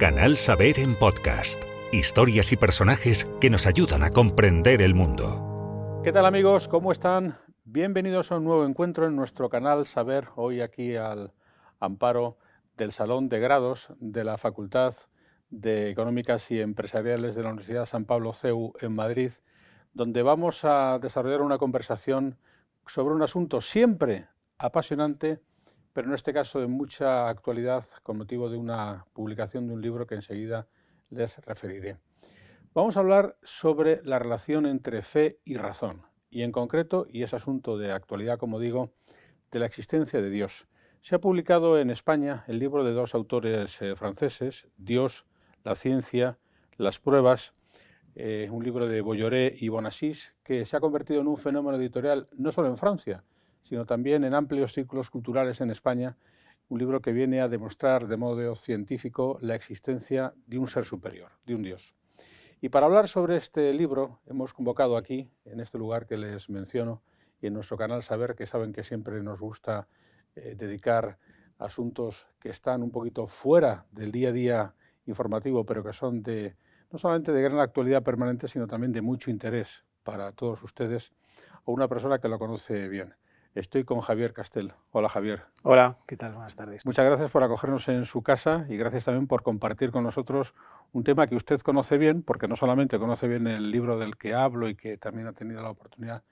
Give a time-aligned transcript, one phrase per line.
[0.00, 1.62] Canal Saber en podcast.
[1.92, 6.00] Historias y personajes que nos ayudan a comprender el mundo.
[6.02, 6.68] ¿Qué tal amigos?
[6.68, 7.36] ¿Cómo están?
[7.64, 11.34] Bienvenidos a un nuevo encuentro en nuestro canal Saber, hoy aquí al
[11.80, 12.38] amparo
[12.78, 14.94] del Salón de Grados de la Facultad
[15.50, 19.32] de Económicas y Empresariales de la Universidad San Pablo CEU en Madrid,
[19.92, 22.38] donde vamos a desarrollar una conversación
[22.86, 25.42] sobre un asunto siempre apasionante
[25.92, 30.06] pero en este caso de mucha actualidad con motivo de una publicación de un libro
[30.06, 30.66] que enseguida
[31.10, 31.98] les referiré.
[32.72, 37.34] Vamos a hablar sobre la relación entre fe y razón, y en concreto, y es
[37.34, 38.92] asunto de actualidad, como digo,
[39.50, 40.68] de la existencia de Dios.
[41.00, 45.26] Se ha publicado en España el libro de dos autores eh, franceses, Dios,
[45.64, 46.38] la ciencia,
[46.76, 47.54] las pruebas,
[48.14, 52.28] eh, un libro de Bolloré y Bonassís, que se ha convertido en un fenómeno editorial
[52.36, 53.24] no solo en Francia,
[53.62, 56.16] sino también en amplios círculos culturales en España,
[56.68, 61.30] un libro que viene a demostrar de modo científico la existencia de un ser superior,
[61.44, 61.94] de un Dios.
[62.60, 67.02] Y para hablar sobre este libro hemos convocado aquí, en este lugar que les menciono,
[67.40, 69.88] y en nuestro canal Saber, que saben que siempre nos gusta
[70.36, 71.18] eh, dedicar
[71.58, 74.74] asuntos que están un poquito fuera del día a día
[75.06, 76.56] informativo, pero que son de
[76.90, 81.12] no solamente de gran actualidad permanente, sino también de mucho interés para todos ustedes,
[81.64, 83.14] o una persona que lo conoce bien.
[83.54, 84.74] Estoy con Javier Castel.
[84.92, 85.42] Hola Javier.
[85.64, 86.34] Hola, ¿qué tal?
[86.34, 86.86] Buenas tardes.
[86.86, 90.54] Muchas gracias por acogernos en su casa y gracias también por compartir con nosotros
[90.92, 94.34] un tema que usted conoce bien, porque no solamente conoce bien el libro del que
[94.34, 96.22] hablo y que también ha tenido la oportunidad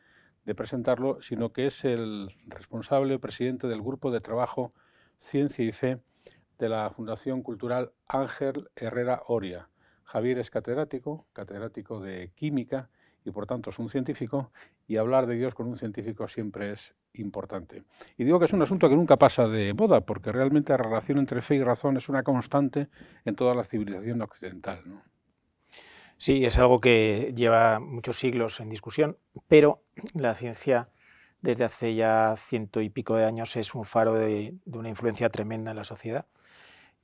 [0.45, 4.73] de presentarlo, sino que es el responsable presidente del grupo de trabajo
[5.17, 5.99] Ciencia y Fe
[6.61, 9.71] de la Fundación Cultural Ángel Herrera Oria.
[10.05, 12.91] Javier es catedrático, catedrático de química
[13.25, 14.53] y por tanto es un científico,
[14.87, 17.85] y hablar de Dios con un científico siempre es importante.
[18.17, 21.19] Y digo que es un asunto que nunca pasa de moda, porque realmente la relación
[21.19, 22.89] entre fe y razón es una constante
[23.25, 24.83] en toda la civilización occidental.
[26.17, 30.89] Sí, es algo que lleva muchos siglos en discusión, pero la ciencia
[31.41, 35.71] desde hace ya ciento y pico de años es un faro de, una influencia tremenda
[35.71, 36.27] en la sociedad,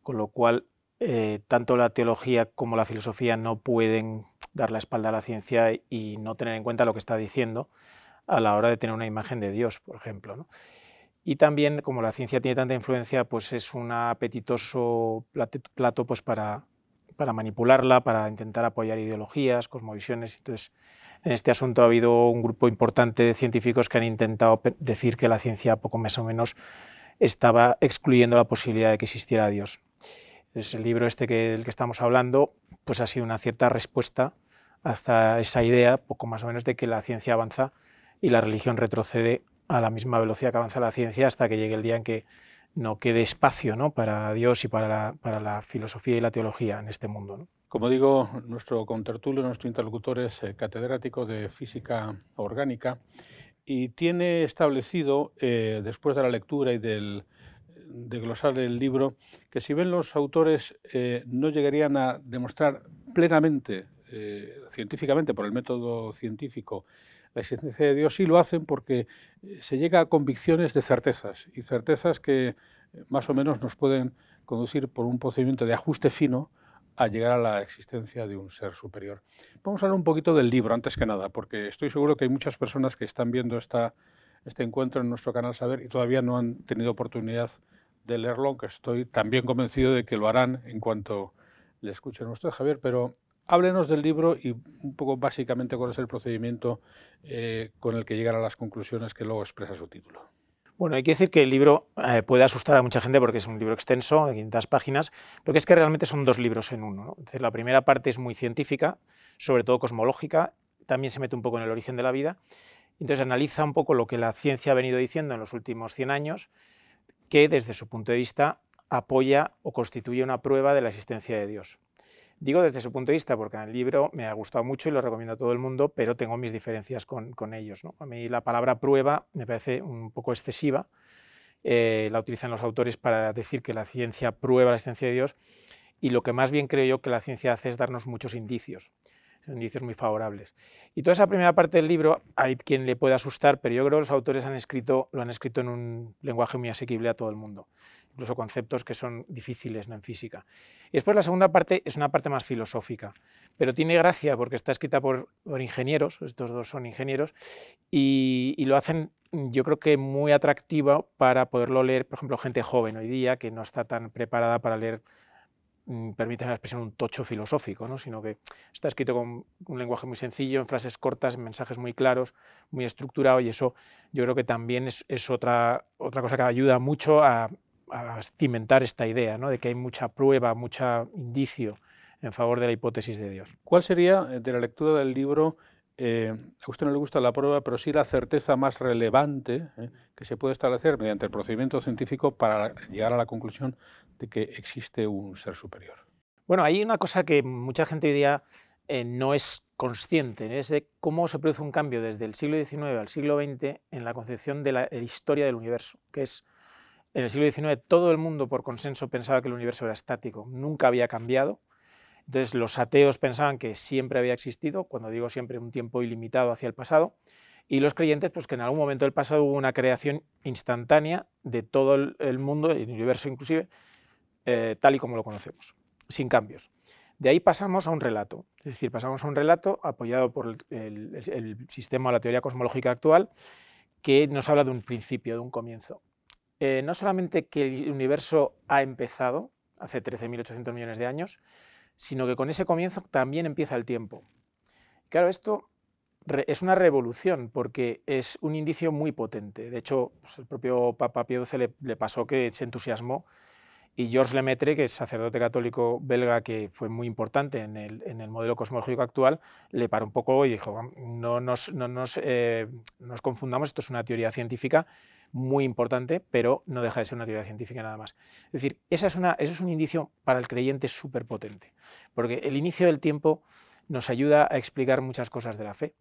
[0.03, 0.67] con lo cual
[0.99, 5.73] eh, tanto la teología como la filosofía no pueden dar la espalda a la ciencia
[5.89, 7.69] y no tener en cuenta lo que está diciendo
[8.27, 10.47] a la hora de tener una imagen de Dios, por ejemplo.
[11.25, 15.25] Y también, como la ciencia tiene tanta influencia, pues es un apetitoso
[15.75, 16.65] plato pues para,
[17.17, 20.37] para manipularla, para intentar apoyar ideologías, cosmovisiones.
[20.39, 20.73] Entonces,
[21.25, 25.29] en este asunto ha habido un grupo importante de científicos que han intentado decir que
[25.29, 26.57] la ciencia, poco más o menos,
[27.21, 29.81] estaba excluyendo la posibilidad de que existiera Dios.
[30.49, 32.53] Entonces, el libro este que, del que estamos hablando
[32.85, 34.35] pues ha sido una cierta respuesta
[34.83, 37.73] hasta esa idea, poco más o menos, de que la ciencia avanza
[38.25, 41.75] y la religión retrocede a la misma velocidad que avanza la ciencia hasta que llegue
[41.75, 42.25] el día en que
[42.75, 43.93] no quede espacio ¿no?
[43.93, 47.49] para Dios y para la, para la, filosofía y la teología en este mundo.
[47.69, 52.99] Como digo, nuestro contertulio, nuestro interlocutor es eh, catedrático de física orgánica
[53.67, 57.25] y tiene establecido, eh, después de la lectura y del,
[57.77, 59.17] de glosar el libro,
[59.51, 63.85] que si ven los autores eh, no llegarían a demostrar plenamente,
[64.69, 66.85] científicamente, por el método científico,
[67.35, 69.07] la existencia de Dios sí lo hacen porque
[69.43, 72.57] eh, se llega a convicciones de certezas y certezas que eh,
[73.09, 74.15] más o menos nos pueden
[74.45, 76.51] conducir por un procedimiento de ajuste fino
[76.97, 79.23] a llegar a la existencia de un ser superior.
[79.65, 82.31] Vamos a hablar un poquito del libro antes que nada, porque estoy seguro que hay
[82.31, 83.95] muchas personas que están viendo esta,
[84.45, 87.51] este encuentro en nuestro canal Saber y todavía no han tenido oportunidad
[88.05, 91.33] de leerlo, aunque estoy también convencido de que lo harán en cuanto
[91.81, 95.99] le escuchen a usted, Javier, pero Háblenos del libro y un poco básicamente cuál es
[95.99, 96.81] el procedimiento
[97.23, 100.23] eh, con el que llegan a las conclusiones que luego expresa su título.
[100.77, 103.47] Bueno, hay que decir que el libro eh, puede asustar a mucha gente porque es
[103.47, 105.13] un libro extenso, de 500 páginas,
[105.45, 107.17] porque es que realmente son dos libros en uno.
[107.33, 108.99] la primera parte es muy científica,
[109.39, 110.53] sobre todo cosmológica,
[110.87, 112.39] también se mete un poco en el origen de la vida,
[112.99, 116.11] entonces analiza un poco lo que la ciencia ha venido diciendo en los últimos 100
[116.11, 116.51] años,
[117.29, 121.47] que desde su punto de vista apoya o constituye una prueba de la existencia de
[121.47, 121.79] Dios.
[122.41, 125.01] Digo desde su punto de vista, porque el libro me ha gustado mucho y lo
[125.01, 127.85] recomiendo a todo el mundo, pero tengo mis diferencias con, ellos.
[127.85, 127.95] ¿no?
[127.99, 130.89] A mí la palabra prueba me parece un poco excesiva.
[131.63, 135.37] Eh, la utilizan los autores para decir que la ciencia prueba la existencia de Dios
[135.99, 138.93] y lo que más bien creo yo que la ciencia hace es darnos muchos indicios
[139.47, 140.55] indicios muy favorables.
[140.95, 143.99] Y toda esa primera parte del libro hay quien le puede asustar, pero yo creo
[143.99, 147.31] que los autores han escrito, lo han escrito en un lenguaje muy asequible a todo
[147.31, 147.69] el mundo,
[148.13, 150.47] incluso conceptos que son difíciles en física.
[150.89, 153.15] Y después la segunda parte es una parte más filosófica,
[153.57, 157.35] pero tiene gracia porque está escrita por, ingenieros, estos dos son ingenieros,
[157.91, 159.11] y, y lo hacen
[159.51, 163.51] yo creo que muy atractiva para poderlo leer, por ejemplo, gente joven hoy día que
[163.51, 165.03] no está tan preparada para leer
[166.17, 167.99] permite la expresión un tocho filosófico, ¿no?
[167.99, 168.39] sino que
[168.73, 172.35] está escrito con un lenguaje muy sencillo, en frases cortas, en mensajes muy claros,
[172.71, 173.75] muy estructurado, y eso
[174.13, 177.51] yo creo que también es, otra, otra cosa que ayuda mucho a,
[178.39, 179.51] cimentar esta idea, ¿no?
[179.51, 181.77] de que hay mucha prueba, mucho indicio
[182.23, 183.55] en favor de la hipótesis de Dios.
[183.63, 185.59] ¿Cuál sería, eh, de la lectura del libro,
[185.97, 186.35] eh,
[186.67, 190.25] a usted no le gusta la prueba, pero sí la certeza más relevante eh, que
[190.25, 193.77] se puede establecer mediante el procedimiento científico para llegar a la conclusión
[194.19, 195.97] de que existe un ser superior.
[196.47, 198.43] Bueno, hay una cosa que mucha gente hoy día
[198.89, 202.83] eh, no es consciente, es de cómo se produce un cambio desde el siglo XIX
[202.99, 206.45] al siglo XX en la concepción de la historia del universo, que es
[207.13, 210.47] en el siglo XIX todo el mundo por consenso pensaba que el universo era estático,
[210.49, 211.61] nunca había cambiado
[212.27, 216.67] entonces los ateos pensaban que siempre había existido, cuando digo siempre un tiempo ilimitado hacia
[216.67, 217.17] el pasado,
[217.67, 221.63] y los creyentes pues que en algún momento del pasado hubo una creación instantánea de
[221.63, 223.69] todo el mundo, el universo inclusive,
[224.47, 225.75] eh, tal y como lo conocemos,
[226.09, 226.71] sin cambios.
[227.19, 231.67] De ahí pasamos a un relato, es decir, pasamos a un relato apoyado por el,
[231.69, 233.31] sistema o la teoría cosmológica actual,
[234.03, 236.03] que nos habla de un principio, de un comienzo.
[236.61, 241.39] Eh, no solamente que el universo ha empezado hace 13.800 millones de años,
[241.97, 244.23] sino que con ese comienzo también empieza el tiempo.
[245.09, 245.71] Claro, esto
[246.47, 249.71] es una revolución porque es un indicio muy potente.
[249.71, 253.27] De hecho, pues, el propio Papa Pío XII le, pasó que se entusiasmó
[253.97, 258.57] y Georges Lemaitre, que es sacerdote católico belga que fue muy importante en el, modelo
[258.57, 262.67] cosmológico actual, le paró un poco y dijo, no nos, no nos, eh,
[262.99, 264.87] nos confundamos, esto es una teoría científica
[265.31, 268.17] muy importante, pero no deja de ser una teoría científica nada más.
[268.47, 271.73] Es decir, esa es una, eso es un indicio para el creyente súper potente,
[272.15, 273.43] porque el inicio del tiempo
[273.89, 275.95] nos ayuda a explicar muchas cosas de la fe.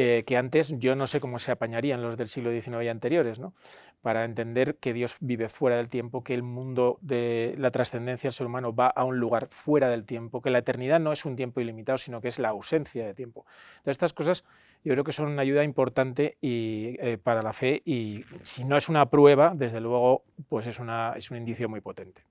[0.00, 3.40] Eh, que antes yo no sé cómo se apañarían los del siglo XIX y anteriores,
[3.40, 3.52] ¿no?
[4.00, 8.32] para entender que Dios vive fuera del tiempo, que el mundo de la trascendencia del
[8.32, 11.34] ser humano va a un lugar fuera del tiempo, que la eternidad no es un
[11.34, 13.44] tiempo ilimitado, sino que es la ausencia de tiempo.
[13.78, 14.44] Entonces estas cosas
[14.84, 18.76] yo creo que son una ayuda importante y, eh, para la fe y si no
[18.76, 22.22] es una prueba, desde luego, pues es, un indicio muy potente.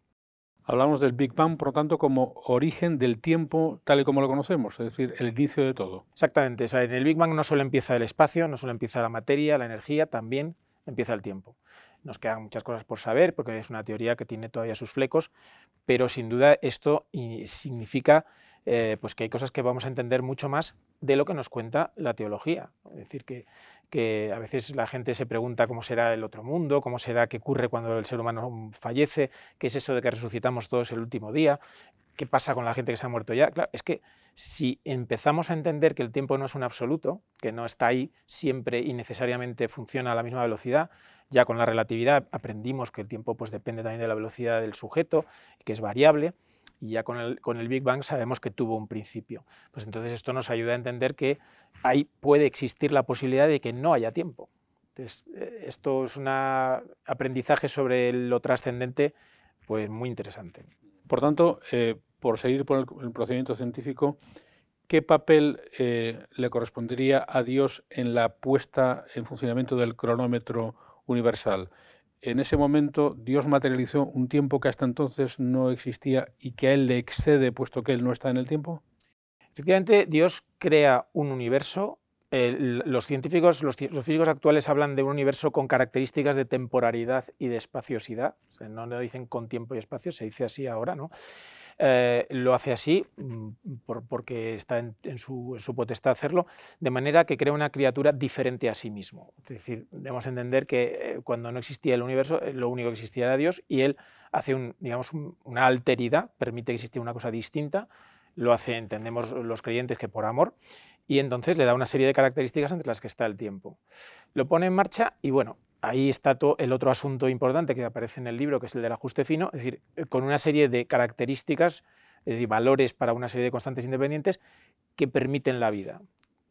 [0.69, 4.27] Hablamos del Big Bang, por lo tanto, como origen del tiempo tal y como lo
[4.27, 6.05] conocemos, es decir, el inicio de todo.
[6.11, 9.57] Exactamente, en el Big Bang no solo empieza el espacio, no solo empieza la materia,
[9.57, 11.55] la energía, también empieza el tiempo.
[12.03, 15.31] Nos quedan muchas cosas por saber, porque es una teoría que tiene todavía sus flecos,
[15.85, 17.07] pero sin duda esto
[17.45, 18.25] significa
[18.65, 21.47] eh, pues que hay cosas que vamos a entender mucho más de lo que nos
[21.47, 22.71] cuenta la teología.
[22.91, 23.45] Es decir, que,
[23.89, 27.37] que, a veces la gente se pregunta cómo será el otro mundo, cómo será, qué
[27.37, 31.31] ocurre cuando el ser humano fallece, qué es eso de que resucitamos todos el último
[31.31, 31.59] día,
[32.15, 33.51] qué pasa con la gente que se ha muerto ya.
[33.71, 34.01] Es que
[34.33, 38.11] si empezamos a entender que el tiempo no es un absoluto, que no está ahí
[38.25, 40.89] siempre y necesariamente funciona a la misma velocidad,
[41.29, 44.73] ya con la relatividad aprendimos que el tiempo pues, depende también de la velocidad del
[44.73, 45.25] sujeto,
[45.63, 46.33] que es variable,
[46.79, 49.45] y ya con el, con el Big Bang sabemos que tuvo un principio.
[49.71, 51.39] Pues entonces esto nos ayuda a entender que
[51.83, 54.49] ahí puede existir la posibilidad de que no haya tiempo.
[54.89, 59.13] Entonces, eh, esto es un aprendizaje sobre lo trascendente
[59.67, 60.63] pues muy interesante.
[61.07, 64.17] Por tanto, eh, por seguir por el, procedimiento científico,
[64.87, 70.75] ¿qué papel eh, le correspondería a Dios en la puesta en funcionamiento del cronómetro
[71.05, 71.69] universal?
[72.21, 76.73] En ese momento Dios materializó un tiempo que hasta entonces no existía y que a
[76.73, 78.83] Él le excede puesto que Él no está en el tiempo?
[79.51, 81.99] Efectivamente, Dios crea un universo.
[82.29, 87.57] los científicos, los, físicos actuales hablan de un universo con características de temporalidad y de
[87.57, 88.35] espaciosidad.
[88.69, 91.09] no lo dicen con tiempo y espacio, se dice así ahora, ¿no?
[91.79, 93.49] Eh, lo hace así mm,
[93.85, 96.47] porque está en, su, potestad hacerlo,
[96.79, 99.33] de manera que crea una criatura diferente a sí mismo.
[99.43, 102.93] Es decir, debemos entender que eh, cuando no existía el universo, eh, lo único que
[102.93, 103.95] existía era Dios y él
[104.31, 105.11] hace digamos,
[105.43, 107.87] una alteridad, permite que exista una cosa distinta,
[108.35, 110.55] lo hace, entendemos los creyentes, que por amor,
[111.07, 113.77] y entonces le da una serie de características entre las que está el tiempo.
[114.33, 118.19] Lo pone en marcha y bueno, ahí está todo el otro asunto importante que aparece
[118.19, 120.69] en el libro, que es el del ajuste fino, es decir, eh, con una serie
[120.69, 121.83] de características,
[122.25, 124.39] es valores para una serie de constantes independientes
[124.95, 126.01] que permiten la vida.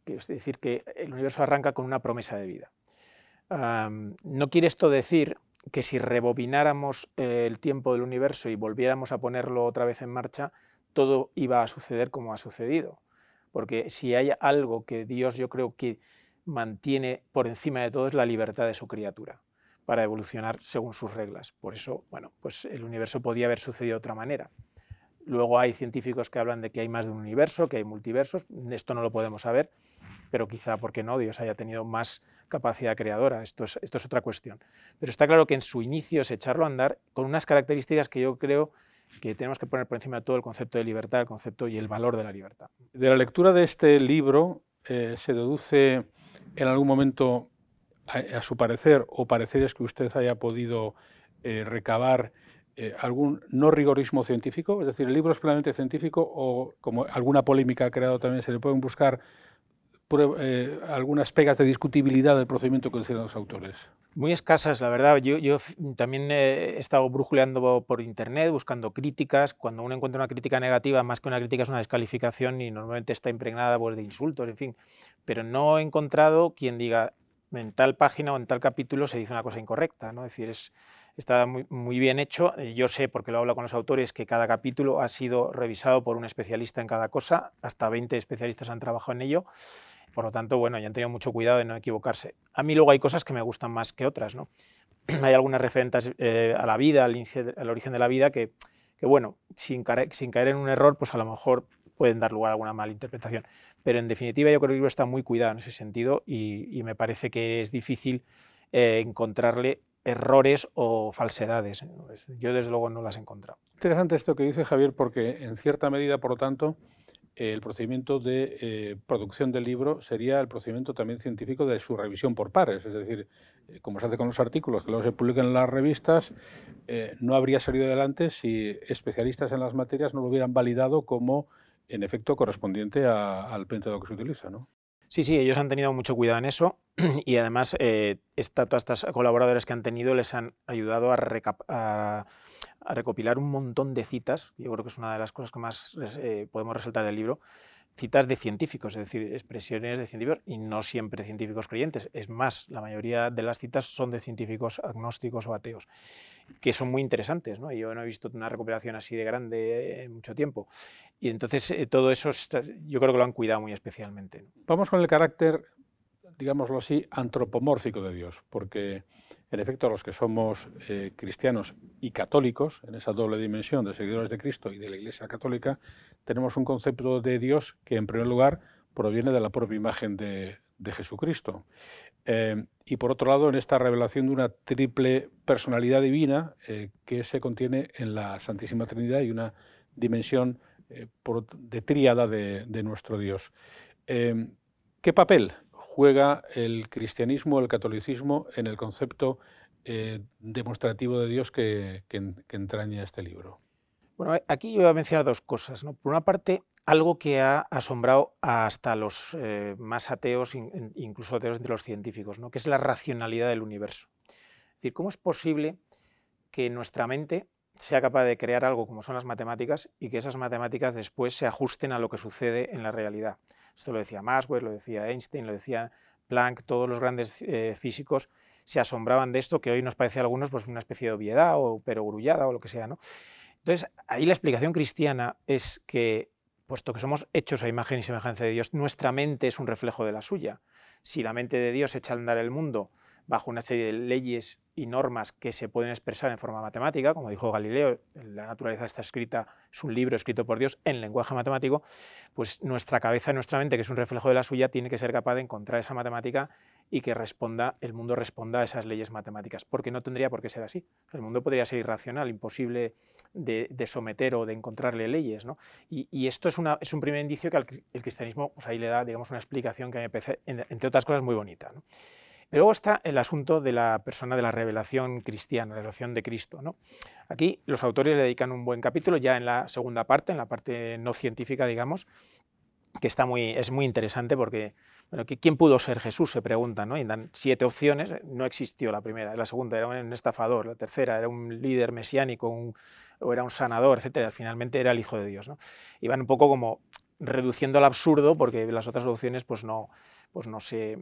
[0.07, 2.71] Es decir, que el universo arranca con una promesa de vida.
[3.51, 5.37] no quiere esto decir
[5.73, 10.11] que si rebobináramos eh, el tiempo del universo y volviéramos a ponerlo otra vez en
[10.11, 10.53] marcha,
[10.93, 13.01] todo iba a suceder como ha sucedido.
[13.53, 15.99] Porque si hay algo que Dios yo creo que
[16.47, 19.43] mantiene por encima de todo la libertad de su criatura
[19.85, 21.53] para evolucionar según sus reglas.
[21.61, 24.51] Por eso, bueno, pues el universo podía haber sucedido de otra manera.
[25.25, 28.47] Luego hay científicos que hablan de que hay más de un universo, que hay multiversos.
[28.71, 29.71] Esto no lo podemos saber,
[30.31, 33.43] pero quizá porque no, Dios haya tenido más capacidad creadora.
[33.43, 34.61] Esto es, esto es otra cuestión.
[35.01, 38.21] Pero está claro que en su inicio es echarlo a andar con unas características que
[38.21, 38.71] yo creo
[39.21, 41.79] que tenemos que poner por encima de todo el concepto de libertad, el concepto y
[41.79, 42.71] el valor de la libertad.
[42.93, 46.05] De la lectura de este libro eh, se deduce
[46.55, 47.49] en algún momento,
[48.07, 50.95] a, su parecer, o pareceres que usted haya podido
[51.43, 52.33] eh, recabar
[52.77, 57.43] eh, algún no rigorismo científico, es decir, el libro es plenamente científico o como alguna
[57.43, 59.21] polémica ha creado también se le pueden buscar
[60.39, 63.77] eh, algunas pegas de discutibilidad del procedimiento que hicieron los autores?
[64.15, 65.19] Muy escasas, la verdad.
[65.19, 65.59] Yo, yo,
[65.97, 69.53] también he estado brujuleando por internet, buscando críticas.
[69.53, 73.13] Cuando uno encuentra una crítica negativa, más que una crítica es una descalificación y normalmente
[73.13, 74.77] está impregnada pues, de insultos, en fin.
[75.25, 77.13] Pero no he encontrado quien diga
[77.53, 80.13] en tal página o en tal capítulo se dice una cosa incorrecta.
[80.13, 80.25] ¿no?
[80.25, 80.73] Es decir, es,
[81.17, 82.57] está muy, muy, bien hecho.
[82.75, 86.17] Yo sé, porque lo hablo con los autores, que cada capítulo ha sido revisado por
[86.17, 87.53] un especialista en cada cosa.
[87.61, 89.45] Hasta 20 especialistas han trabajado en ello.
[90.17, 92.37] Por lo tanto, bueno, ya han tenido mucho cuidado de no equivocarse.
[92.55, 94.49] A mí luego hay cosas que me gustan más que otras, ¿no?
[95.23, 98.51] hay algunas referentes eh, a la vida, al, origen de la vida, que,
[99.03, 101.67] bueno, sin caer, sin caer, en un error, pues a lo mejor
[101.99, 103.45] pueden dar lugar a alguna mala interpretación.
[103.83, 106.81] Pero en definitiva yo creo que el libro está muy cuidado en ese sentido y,
[106.83, 108.25] me parece que es difícil
[108.73, 111.85] eh, encontrarle errores o falsedades.
[112.39, 113.59] Yo desde luego no las he encontrado.
[113.75, 116.79] Interesante esto que dice Javier porque en cierta medida, por lo tanto,
[117.37, 122.35] el procedimiento de eh, producción del libro sería el procedimiento también científico de su revisión
[122.35, 123.29] por pares, es decir,
[123.69, 126.33] eh, como se hace con los artículos que luego se publican en las revistas,
[126.89, 131.47] eh, no habría salido adelante si especialistas en las materias no lo hubieran validado como
[131.89, 134.49] en efecto correspondiente al método que se utiliza.
[135.09, 136.79] Sí, sí, ellos han tenido mucho cuidado en eso
[137.27, 141.19] y además esta, todas estas colaboradores que han tenido les han ayudado a,
[141.69, 142.27] a
[142.87, 145.59] a recopilar un montón de citas, yo creo que es una de las cosas que
[145.59, 147.41] más eh, podemos resaltar del libro,
[147.97, 152.11] citas de científicos, es decir, expresiones de científicos y no siempre científicos creyentes.
[152.13, 155.89] Es más, la mayoría de las citas son de científicos agnósticos o ateos,
[156.61, 157.59] que son muy interesantes.
[157.59, 157.73] ¿no?
[157.73, 160.69] Yo no he visto una recuperación así de grande en mucho tiempo.
[161.19, 162.31] Y entonces eh, todo eso
[162.85, 164.45] yo creo que lo han cuidado muy especialmente.
[164.67, 165.65] Vamos con el carácter,
[166.39, 169.05] digámoslo así, antropomórfico de Dios, porque
[169.51, 174.29] en efecto, los que somos eh, cristianos y católicos, en esa doble dimensión de seguidores
[174.29, 175.79] de Cristo y de la Iglesia Católica,
[176.25, 178.61] tenemos un concepto de Dios que, en primer lugar,
[178.93, 181.65] proviene de la propia imagen de, Jesucristo.
[182.25, 187.23] Eh, y por otro lado, en esta revelación de una triple personalidad divina eh, que
[187.23, 189.55] se contiene en la Santísima Trinidad y una
[189.95, 193.53] dimensión de tríada de, de nuestro Dios.
[194.07, 195.53] ¿Qué papel
[195.97, 199.39] juega el cristianismo, el catolicismo en el concepto
[199.83, 202.03] eh, demostrativo de Dios que,
[202.51, 203.61] entraña este libro?
[204.19, 205.85] Bueno, aquí yo voy a mencionar dos cosas.
[205.85, 210.55] Por una parte, algo que ha asombrado hasta los eh, más ateos,
[210.97, 212.51] incluso ateos entre los científicos, ¿no?
[212.51, 214.09] que es la racionalidad del universo.
[214.29, 215.79] Es decir, ¿cómo es posible
[216.51, 217.47] que nuestra mente
[217.79, 221.47] sea capaz de crear algo como son las matemáticas y que esas matemáticas después se
[221.47, 223.39] ajusten a lo que sucede en la realidad?
[223.77, 225.93] Esto lo decía Maxwell, lo decía Einstein, lo decía
[226.29, 228.29] Planck, todos los grandes eh, físicos
[228.65, 231.55] se asombraban de esto, que hoy nos parece a algunos pues, una especie de obviedad
[231.57, 232.89] o perogrullada o lo que sea.
[232.89, 232.99] ¿no?
[233.59, 236.31] Entonces, ahí la explicación cristiana es que,
[236.67, 240.05] puesto que somos hechos a imagen y semejanza de Dios, nuestra mente es un reflejo
[240.05, 240.61] de la suya.
[241.03, 242.91] Si la mente de Dios echa a andar el mundo
[243.27, 247.31] bajo una serie de leyes y normas que se pueden expresar en forma matemática, como
[247.31, 251.83] dijo Galileo, la naturaleza está escrita, es un libro escrito por Dios en lenguaje matemático,
[252.35, 255.13] pues nuestra cabeza, nuestra mente, que es un reflejo de la suya, tiene que ser
[255.13, 256.51] capaz de encontrar esa matemática
[256.91, 260.51] y que responda, el mundo responda a esas leyes matemáticas, porque no tendría por qué
[260.51, 260.87] ser así.
[261.13, 262.95] El mundo podría ser irracional, imposible
[263.33, 265.47] de, someter o de encontrarle leyes.
[265.47, 265.59] ¿no?
[265.89, 269.39] Y, esto es, un primer indicio que el cristianismo pues ahí le da digamos, una
[269.39, 271.73] explicación que me parece, entre otras cosas, muy bonita.
[271.75, 271.83] ¿no?
[272.49, 276.23] Pero luego está el asunto de la persona de la revelación cristiana, la revelación de
[276.23, 276.63] Cristo.
[276.63, 276.77] ¿no?
[277.29, 280.47] Aquí los autores le dedican un buen capítulo, ya en la segunda parte, en la
[280.47, 282.07] parte no científica, digamos,
[283.01, 284.75] que está muy, es muy interesante porque,
[285.11, 286.31] bueno, ¿quién pudo ser Jesús?
[286.31, 286.97] Se pregunta, ¿no?
[286.97, 291.19] Y dan siete opciones, no existió la primera, la segunda era un estafador, la tercera
[291.19, 292.75] era un líder mesiánico
[293.19, 295.59] o era un sanador, etcétera, finalmente era el Hijo de Dios, ¿no?
[296.01, 296.81] Y van un poco como
[297.19, 299.89] reduciendo al absurdo porque las otras opciones pues no,
[300.33, 300.99] pues no se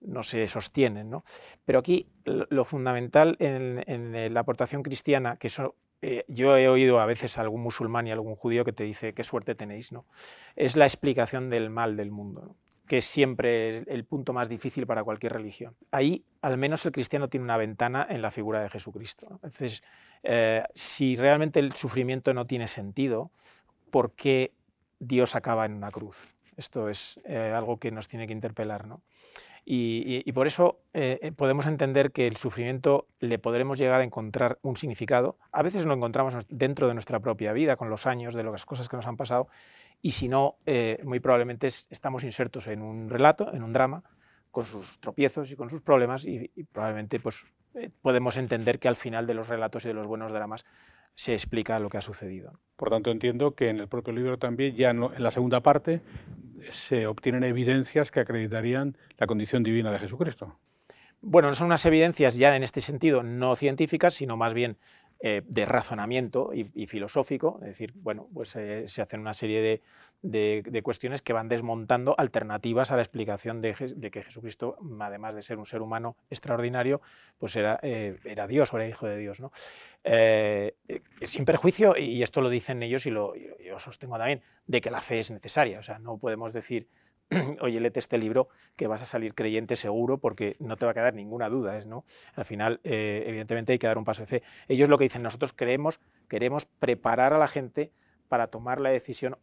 [0.00, 1.10] no se sostienen.
[1.10, 1.24] ¿no?
[1.64, 7.06] Pero aquí lo fundamental en, la aportación cristiana, que eso eh, yo he oído a
[7.06, 10.06] veces a algún musulmán y a algún judío que te dice qué suerte tenéis, ¿no?
[10.54, 12.56] es la explicación del mal del mundo.
[12.86, 15.76] que es siempre el punto más difícil para cualquier religión.
[15.90, 19.26] Ahí, al menos, el cristiano tiene una ventana en la figura de Jesucristo.
[19.30, 19.82] Entonces,
[20.22, 23.30] eh, si realmente el sufrimiento no tiene sentido,
[23.90, 24.54] ¿por qué
[25.00, 26.28] Dios acaba en una cruz?
[26.56, 28.86] Esto es eh, algo que nos tiene que interpelar.
[28.86, 29.02] ¿no?
[29.70, 34.58] Y, por eso eh, eh, podemos entender que el sufrimiento le podremos llegar a encontrar
[34.62, 35.36] un significado.
[35.52, 38.88] A veces lo encontramos dentro de nuestra propia vida, con los años, de las cosas
[38.88, 39.48] que nos han pasado,
[40.00, 44.04] y si no, eh, muy probablemente estamos insertos en un relato, en un drama,
[44.50, 47.44] con sus tropiezos y con sus problemas, y, probablemente pues,
[48.00, 50.64] podemos entender que al final de los relatos y de los buenos dramas
[51.14, 52.58] se explica lo que ha sucedido.
[52.76, 56.00] Por tanto, entiendo que en el propio libro también, ya en la segunda parte,
[56.70, 60.58] se obtienen evidencias que acreditarían la condición divina de Jesucristo.
[61.20, 64.76] Bueno, no son unas evidencias ya en este sentido no científicas, sino más bien
[65.20, 69.82] eh, de razonamiento y, filosófico, es decir, bueno, pues eh, se hacen una serie
[70.22, 73.74] de, cuestiones que van desmontando alternativas a la explicación de,
[74.12, 77.00] que Jesucristo, además de ser un ser humano extraordinario,
[77.36, 79.40] pues era, eh, era Dios o era hijo de Dios.
[79.40, 79.50] ¿no?
[81.22, 83.48] sin perjuicio, y esto lo dicen ellos y lo, y
[83.78, 86.86] sostengo también, de que la fe es necesaria, o sea, no podemos decir
[87.60, 90.94] oye, léete este libro que vas a salir creyente seguro porque no te va a
[90.94, 91.78] quedar ninguna duda.
[91.86, 92.04] ¿no?
[92.34, 94.42] Al final, eh, evidentemente, hay que dar un paso de fe.
[94.68, 97.92] Ellos lo que dicen, nosotros creemos, queremos preparar a la gente
[98.28, 99.36] para tomar la decisión,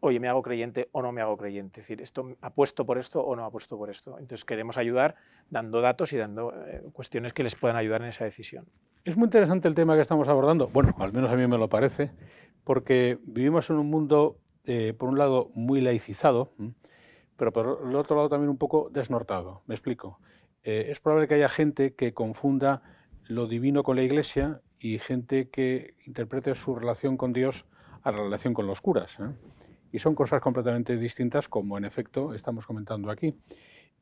[0.00, 1.80] oye, me hago creyente o no me hago creyente.
[1.80, 4.18] Es decir, esto apuesto por esto o no apuesto por esto.
[4.18, 5.16] Entonces queremos ayudar
[5.50, 8.66] dando datos y dando eh, cuestiones que les puedan ayudar en esa decisión.
[9.04, 10.68] Es muy interesante el tema que estamos abordando.
[10.68, 12.10] Bueno, al menos a mí me lo parece,
[12.64, 16.52] porque vivimos en un mundo, eh, por un lado, muy laicizado
[17.38, 19.62] pero por el otro lado también un poco desnortado.
[19.66, 20.18] Me explico.
[20.64, 22.82] Eh, es probable que haya gente que confunda
[23.26, 27.64] lo divino con la Iglesia y gente que interprete su relación con Dios
[28.02, 29.18] a la relación con los curas.
[29.20, 29.30] ¿eh?
[29.92, 33.34] Y son cosas completamente distintas, como en efecto estamos comentando aquí.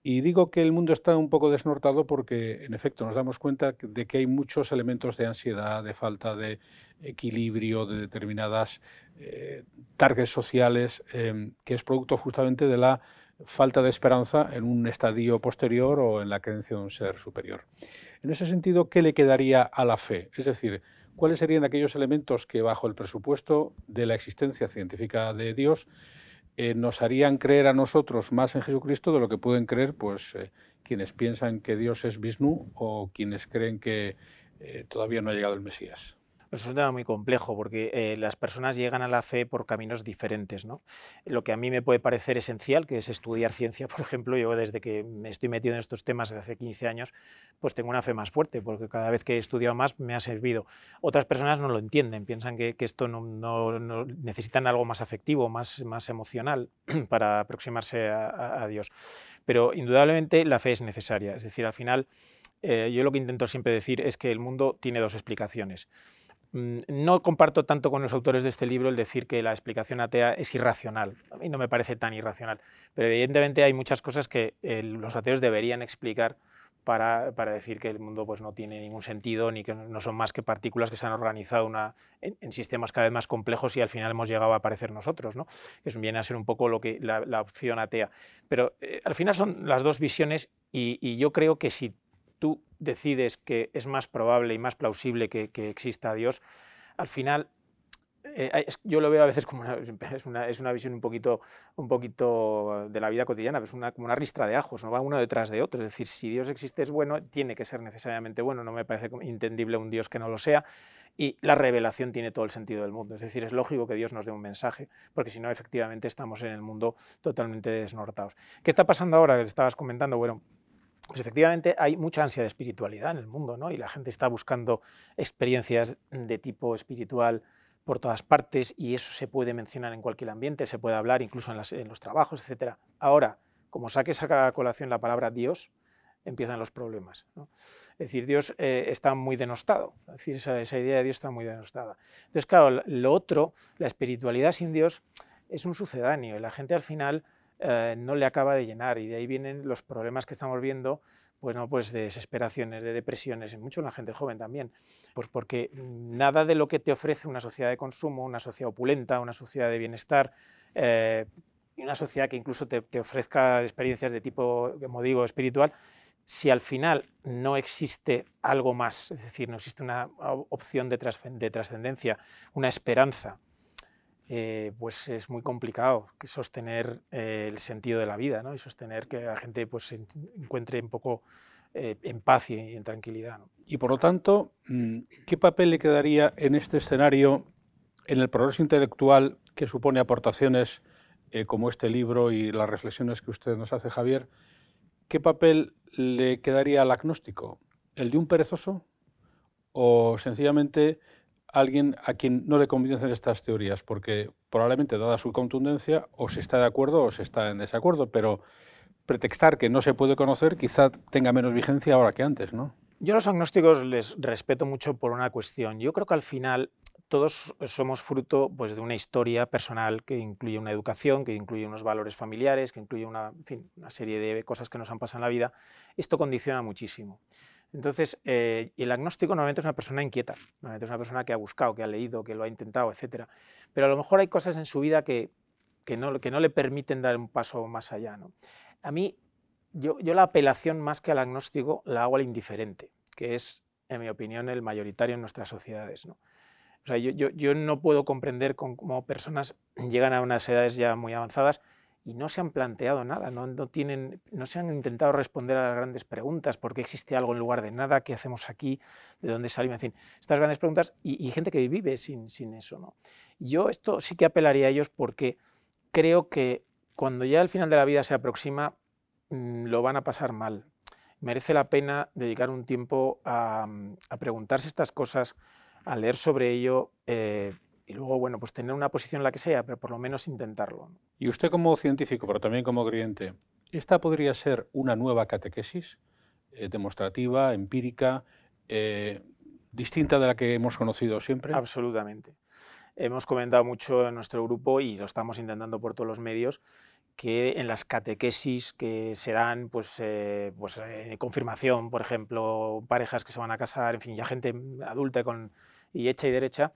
[0.03, 3.75] Y digo que el mundo está un poco desnortado porque, en efecto, nos damos cuenta
[3.81, 6.61] de que hay muchos elementos de ansiedad, de falta de
[7.03, 8.81] equilibrio, de determinadas
[9.19, 9.65] eh,
[9.97, 13.01] targets sociales, que es producto justamente de la
[13.45, 17.65] falta de esperanza en un estadio posterior o en la creencia de un ser superior.
[18.23, 20.31] En ese sentido, ¿qué le quedaría a la fe?
[20.37, 20.83] Es decir,
[21.17, 25.87] ¿cuáles serían aquellos elementos que bajo el presupuesto de la existencia científica de Dios
[26.57, 30.35] eh, nos harían creer a nosotros más en Jesucristo de lo que pueden creer pues,
[30.35, 34.17] eh, quienes piensan que Dios es Vishnu o quienes creen que
[34.61, 36.17] eh, todavía no ha llegado el Mesías?
[36.57, 40.05] Es un tema muy complejo porque eh, las personas llegan a la fe por caminos
[40.05, 40.65] diferentes.
[40.65, 40.83] ¿no?
[41.25, 44.55] Lo que a mí me puede parecer esencial, que es estudiar ciencia, por ejemplo, yo
[44.57, 47.15] desde que me estoy metido en estos temas desde hace 15 años,
[47.61, 50.21] pues tengo una fe más fuerte, porque cada vez que he estudiado más me ha
[50.21, 50.67] servido.
[51.01, 56.09] Otras personas no lo entienden, piensan que, esto no, necesitan algo más afectivo, más, más
[56.09, 56.71] emocional
[57.09, 58.91] para aproximarse a, Dios.
[59.45, 61.35] Pero indudablemente la fe es necesaria.
[61.35, 62.07] Es decir, al final,
[62.63, 65.89] eh, yo lo que intento siempre decir es que el mundo tiene dos explicaciones.
[66.57, 70.01] Mm, no comparto tanto con los autores de este libro el decir que la explicación
[70.01, 71.15] atea es irracional.
[71.31, 72.63] A mí no me parece tan irracional,
[72.95, 76.39] pero evidentemente hay muchas cosas que eh, los ateos deberían explicar
[76.83, 80.33] para, decir que el mundo pues, no tiene ningún sentido ni que no son más
[80.33, 81.71] que partículas que se han organizado
[82.23, 85.47] en, sistemas cada vez más complejos y al final hemos llegado a aparecer nosotros, ¿no?
[85.85, 88.09] que viene a ser un poco lo que la, opción atea.
[88.49, 91.93] Pero eh, al final son las dos visiones y yo creo que si
[92.39, 96.43] tú decides que es más probable y más plausible que, exista Dios,
[96.97, 97.49] al final
[98.25, 99.63] eh, yo lo veo a veces como
[100.27, 101.41] una, es, una, visión un poquito,
[101.77, 105.01] un poquito de la vida cotidiana, es una, como una ristra de ajos, no va
[105.01, 105.83] uno detrás de otro.
[105.83, 109.11] Es decir, si Dios existe es bueno, tiene que ser necesariamente bueno, no me parece
[109.23, 110.65] entendible un Dios que no lo sea,
[111.17, 113.15] y la revelación tiene todo el sentido del mundo.
[113.15, 116.43] Es decir, es lógico que Dios nos dé un mensaje, porque si no, efectivamente estamos
[116.43, 118.37] en el mundo totalmente desnortados.
[118.63, 119.41] ¿Qué está pasando ahora?
[119.41, 120.43] Estabas comentando, bueno,
[121.07, 123.71] pues efectivamente hay mucha ansia de espiritualidad en el mundo, ¿no?
[123.71, 124.81] Y la gente está buscando
[125.17, 127.43] experiencias de tipo espiritual
[127.85, 131.53] por todas partes y eso se puede mencionar en cualquier ambiente, se puede hablar incluso
[131.53, 132.75] en, los trabajos, etc.
[132.99, 133.39] Ahora,
[133.71, 135.71] como saques a colación la palabra Dios,
[136.25, 137.27] empiezan los problemas.
[137.93, 141.31] Es decir, Dios eh, está muy denostado, es decir, esa, esa, idea de Dios está
[141.31, 141.97] muy denostada.
[142.27, 145.05] Entonces, claro, lo otro, la espiritualidad sin Dios,
[145.49, 147.25] es un sucedáneo y la gente al final
[147.59, 151.01] eh, no le acaba de llenar y de ahí vienen los problemas que estamos viendo,
[151.41, 154.73] bueno, pues de desesperaciones, de depresiones, en mucho en la gente joven también,
[155.15, 159.21] pues porque nada de lo que te ofrece una sociedad de consumo, una sociedad opulenta,
[159.21, 160.33] una sociedad de bienestar,
[160.75, 161.27] eh,
[161.77, 165.73] y una sociedad que incluso te, ofrezca experiencias de tipo, como digo, espiritual,
[166.25, 172.19] si al final no existe algo más, es decir, no existe una opción de trascendencia,
[172.55, 173.39] una esperanza,
[174.29, 178.55] eh, pues es muy complicado sostener eh, el sentido de la vida ¿no?
[178.55, 180.01] y sostener que la gente pues, se
[180.37, 181.23] encuentre un poco
[181.75, 183.41] eh, en paz y en tranquilidad.
[183.67, 187.45] Y por lo tanto, mm, ¿qué papel le quedaría en este escenario,
[188.07, 190.83] en el progreso intelectual que supone aportaciones
[191.47, 194.29] como este libro y las reflexiones que usted nos hace, Javier?
[195.09, 197.61] ¿qué papel le quedaría al agnóstico?
[197.95, 198.85] ¿El de un perezoso?
[199.73, 201.01] ¿O sencillamente
[201.53, 203.83] alguien a quien no le convencen estas teorías?
[203.83, 208.11] Porque probablemente, dada su contundencia, o se está de acuerdo o se está en desacuerdo,
[208.11, 208.41] pero
[209.07, 212.75] pretextar que no se puede conocer quizá tenga menos vigencia ahora que antes, ¿no?
[212.99, 215.79] Yo a los agnósticos les respeto mucho por una cuestión.
[215.79, 216.71] Yo creo que al final
[217.09, 221.83] todos somos fruto pues, de una historia personal que incluye una educación, que incluye unos
[221.83, 223.33] valores familiares, que incluye una,
[223.77, 225.53] una serie de cosas que nos han pasado en la vida.
[225.97, 227.21] Esto condiciona muchísimo.
[227.77, 231.37] Entonces, eh, el agnóstico normalmente es una persona inquieta, normalmente es una persona que ha
[231.37, 233.27] buscado, que ha leído, que lo ha intentado, etc.
[233.75, 235.31] Pero a lo mejor hay cosas en su vida que,
[235.85, 238.17] que, no, le permiten dar un paso más allá.
[238.17, 238.33] ¿no?
[238.83, 239.19] A mí,
[239.75, 244.01] yo, yo la apelación más que al agnóstico la hago al indiferente, que es, en
[244.01, 246.07] mi opinión, el mayoritario en nuestras sociedades.
[246.07, 246.15] ¿no?
[246.15, 251.61] O sea, yo, no puedo comprender cómo personas llegan a unas edades ya muy avanzadas
[252.07, 255.77] y no se han planteado nada, no, tienen, no se han intentado responder a las
[255.77, 258.03] grandes preguntas, ¿por qué existe algo en lugar de nada?
[258.03, 258.81] ¿Qué hacemos aquí?
[259.21, 259.75] ¿De dónde salimos?
[259.75, 262.79] En fin, estas grandes preguntas y, gente que vive sin, sin eso.
[262.79, 262.95] ¿no?
[263.41, 265.37] Yo esto sí que apelaría a ellos porque
[265.91, 266.65] creo que
[266.95, 268.77] cuando ya el final de la vida se aproxima,
[269.31, 270.65] mm, lo van a pasar mal.
[271.19, 273.67] Merece la pena dedicar un tiempo a,
[274.11, 275.35] a preguntarse estas cosas,
[275.85, 277.53] a leer sobre ello eh,
[277.87, 280.27] y luego, bueno, pues tener una posición en la que sea, pero por lo menos
[280.27, 280.91] intentarlo.
[281.19, 283.35] Y usted como científico, pero también como creyente,
[283.71, 285.99] ¿esta podría ser una nueva catequesis
[286.51, 288.25] eh, demostrativa, empírica,
[288.69, 289.23] eh,
[289.71, 291.55] distinta de la que hemos conocido siempre?
[291.55, 292.35] Absolutamente.
[292.97, 296.61] Hemos comentado mucho en nuestro grupo y lo estamos intentando por todos los medios
[297.15, 300.03] que en las catequesis que se dan, pues,
[300.59, 300.81] pues
[301.19, 304.55] confirmación, por ejemplo, parejas que se van a casar, en fin, ya gente
[304.87, 305.51] adulta con
[305.95, 306.73] y hecha y derecha,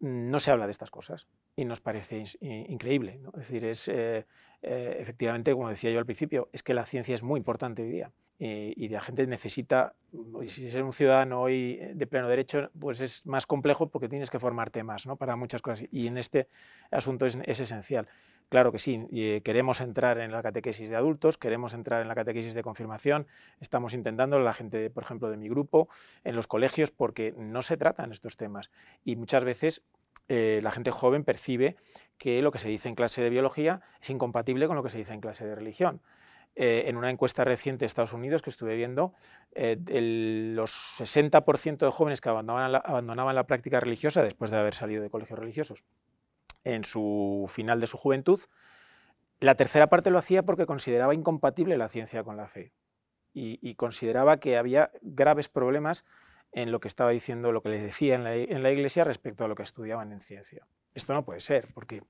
[0.00, 3.20] no se habla de estas cosas y nos parece increíble.
[3.34, 4.26] Es decir, es eh,
[4.62, 7.90] eh, efectivamente, como decía yo al principio, es que la ciencia es muy importante hoy
[7.90, 9.94] día y la gente necesita,
[10.46, 14.38] si ser un ciudadano hoy de pleno derecho, pues es más complejo porque tienes que
[14.38, 15.16] formarte más ¿no?
[15.16, 16.48] para muchas cosas y en este
[16.90, 18.08] asunto es, es esencial.
[18.50, 22.16] Claro que sí, eh, queremos entrar en la catequesis de adultos, queremos entrar en la
[22.16, 23.28] catequesis de confirmación,
[23.60, 25.88] estamos intentando, la gente, por ejemplo, de mi grupo,
[26.24, 28.72] en los colegios, porque no se tratan estos temas.
[29.04, 29.84] Y muchas veces
[30.30, 31.76] eh, la gente joven percibe
[32.16, 34.98] que lo que se dice en clase de biología es incompatible con lo que se
[34.98, 36.00] dice en clase de religión.
[36.56, 39.12] Eh, en una encuesta reciente de Estados Unidos que estuve viendo,
[39.54, 45.38] los 60% de jóvenes que abandonaban la práctica religiosa después de haber salido de colegios
[45.38, 45.84] religiosos
[46.64, 48.38] en su final de su juventud.
[49.40, 52.72] La tercera parte lo hacía porque consideraba incompatible la ciencia con la fe
[53.32, 56.04] y, consideraba que había graves problemas
[56.52, 59.54] en lo que estaba diciendo, lo que les decía en la, iglesia respecto a lo
[59.54, 60.66] que estudiaban en ciencia.
[60.94, 62.02] Esto no puede ser, porque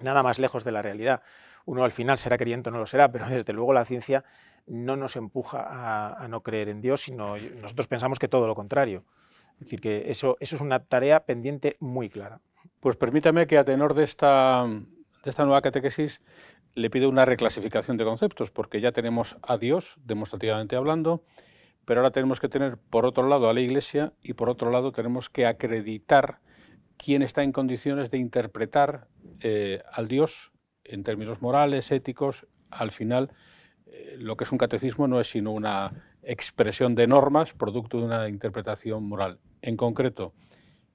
[0.00, 1.22] nada más lejos de la realidad.
[1.64, 4.24] Uno al final será creyente o no lo será, pero desde luego la ciencia
[4.66, 8.54] no nos empuja a, a no creer en Dios, sino nosotros pensamos que todo lo
[8.54, 9.04] contrario.
[9.54, 12.40] Es decir, que eso, eso es una tarea pendiente muy clara.
[12.80, 16.20] Pues permítame que a tenor de esta, de esta nueva catequesis
[16.74, 21.22] le pido una reclasificación de conceptos, porque ya tenemos a Dios, demostrativamente hablando,
[21.84, 24.92] pero ahora tenemos que tener por otro lado a la Iglesia y por otro lado
[24.92, 26.38] tenemos que acreditar
[26.96, 29.08] quién está en condiciones de interpretar
[29.40, 30.52] eh, al Dios
[30.84, 32.46] en términos morales, éticos.
[32.70, 33.30] Al final,
[33.86, 35.92] eh, lo que es un catecismo no es sino una
[36.22, 39.38] expresión de normas producto de una interpretación moral.
[39.60, 40.32] En concreto,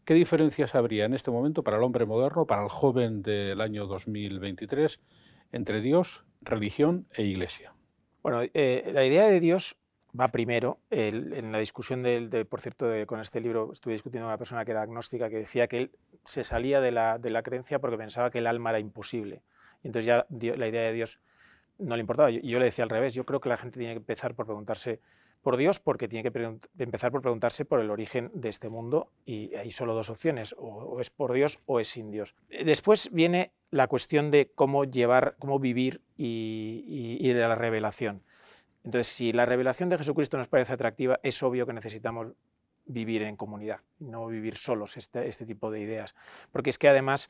[0.08, 3.88] ¿Qué diferencias habría en este momento para el hombre moderno, para el joven del año
[3.88, 5.02] 2023,
[5.52, 7.74] entre Dios, religión e iglesia?
[8.24, 9.76] Bueno, eh, la idea de Dios
[10.20, 10.80] va primero.
[10.90, 14.72] en la discusión, del, por cierto, con este libro estuve discutiendo con una persona que
[14.72, 15.92] era agnóstica que decía que él
[16.24, 19.42] se salía de la, creencia porque pensaba que el alma era imposible.
[19.84, 21.20] Y entonces ya la idea de Dios
[21.78, 22.30] no le importaba.
[22.30, 25.00] Yo le decía al revés, yo creo que la gente tiene que empezar por preguntarse
[25.42, 29.56] por Dios porque tiene que empezar por preguntarse por el origen de este mundo y
[29.56, 32.36] hay solo dos opciones, o, es por Dios o es sin Dios.
[32.50, 38.24] Después viene la cuestión de cómo llevar, cómo vivir y, de la revelación.
[38.88, 42.28] Entonces, si la revelación de Jesucristo nos parece atractiva, es obvio que necesitamos
[42.86, 46.16] vivir en comunidad, no vivir solos este, este tipo de ideas.
[46.54, 47.30] Porque es que además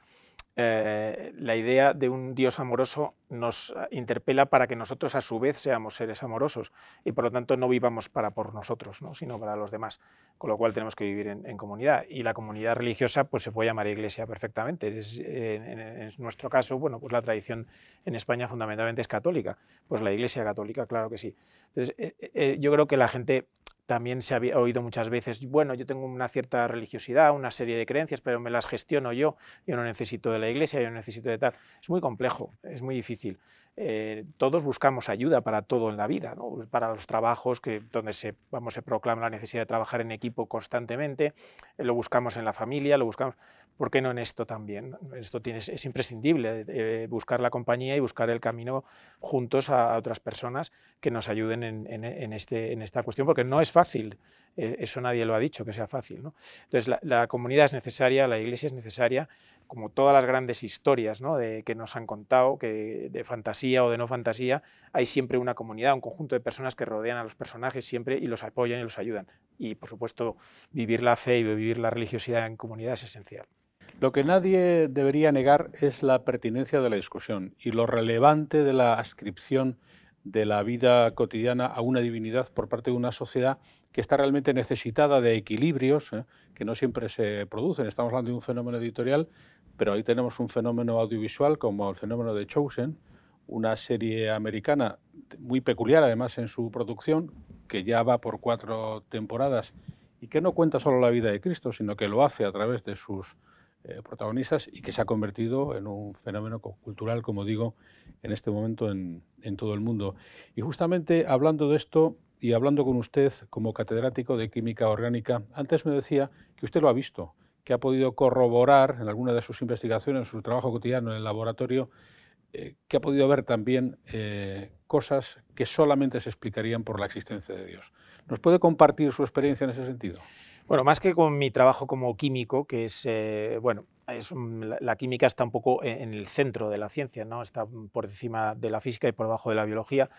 [0.59, 5.57] eh, la idea de un Dios amoroso nos interpela para que nosotros a su vez
[5.57, 6.71] seamos seres amorosos
[7.05, 9.13] y por lo tanto no vivamos para por nosotros, ¿no?
[9.13, 9.99] sino para los demás,
[10.39, 12.05] con lo cual tenemos que vivir en, comunidad.
[12.09, 14.97] Y la comunidad religiosa pues, se puede llamar iglesia perfectamente.
[14.97, 17.67] Es, en, nuestro caso, bueno, pues la tradición
[18.05, 21.35] en España fundamentalmente es católica, pues la iglesia católica, claro que sí.
[21.67, 23.45] Entonces, eh, eh, yo creo que la gente
[23.87, 27.85] también se ha oído muchas veces, bueno, yo tengo una cierta religiosidad, una serie de
[27.85, 31.29] creencias, pero me las gestiono yo, yo no necesito de la iglesia, yo no necesito
[31.29, 31.53] de tal.
[31.81, 33.39] Es muy complejo, es muy difícil.
[33.77, 36.35] Eh, todos buscamos ayuda para todo en la vida,
[36.69, 40.47] para los trabajos, que, donde se, vamos, se proclama la necesidad de trabajar en equipo
[40.47, 41.33] constantemente,
[41.77, 43.35] eh, lo buscamos en la familia, lo buscamos,
[43.77, 44.95] ¿por qué no en esto también?
[45.15, 48.83] Esto tiene, es imprescindible, eh, buscar la compañía y buscar el camino
[49.19, 53.71] juntos a, otras personas que nos ayuden en, este, en esta cuestión, porque no es
[53.71, 54.17] fácil,
[54.55, 56.17] eso nadie lo ha dicho, que sea fácil.
[56.17, 59.29] Entonces, la, la comunidad es necesaria, la iglesia es necesaria,
[59.67, 63.97] como todas las grandes historias de, que nos han contado, que de fantasía o de
[63.97, 64.63] no fantasía,
[64.93, 68.27] hay siempre una comunidad, un conjunto de personas que rodean a los personajes siempre y
[68.27, 69.27] los apoyan y los ayudan.
[69.57, 70.37] Y por supuesto,
[70.71, 73.45] vivir la fe y vivir la religiosidad en comunidad es esencial.
[73.99, 78.73] Lo que nadie debería negar es la pertinencia de la discusión y lo relevante de
[78.73, 79.77] la ascripción
[80.23, 83.57] de la vida cotidiana a una divinidad por parte de una sociedad
[83.91, 86.25] que está realmente necesitada de equilibrios ¿eh?
[86.53, 87.87] que no siempre se producen.
[87.87, 89.29] Estamos hablando de un fenómeno editorial
[89.77, 92.97] pero ahí tenemos un fenómeno audiovisual como el fenómeno de Chosen,
[93.45, 94.97] una serie americana
[95.39, 97.31] muy peculiar además en su producción,
[97.67, 99.73] que ya va por cuatro temporadas
[100.19, 102.83] y que no cuenta solo la vida de Cristo, sino que lo hace a través
[102.83, 103.37] de sus
[103.83, 107.75] eh, protagonistas y que se ha convertido en un fenómeno cultural, como digo,
[108.23, 109.23] en este momento en,
[109.57, 110.15] todo el mundo.
[110.55, 115.85] Y justamente hablando de esto y hablando con usted como catedrático de química orgánica, antes
[115.85, 117.33] me decía que usted lo ha visto
[117.67, 121.25] que ha podido corroborar en alguna de sus investigaciones, en su trabajo cotidiano en el
[121.25, 121.89] laboratorio,
[122.53, 127.53] eh, que ha podido ver también eh, cosas que solamente se explicarían por la existencia
[127.53, 127.91] de Dios.
[128.27, 130.21] ¿Nos puede compartir su experiencia en ese sentido?
[130.67, 133.85] Bueno, más que con mi trabajo como químico, que es, eh, bueno,
[134.81, 137.41] la, química está un poco en el centro de la ciencia, ¿no?
[137.41, 140.09] está por encima de la física y por debajo de la biología,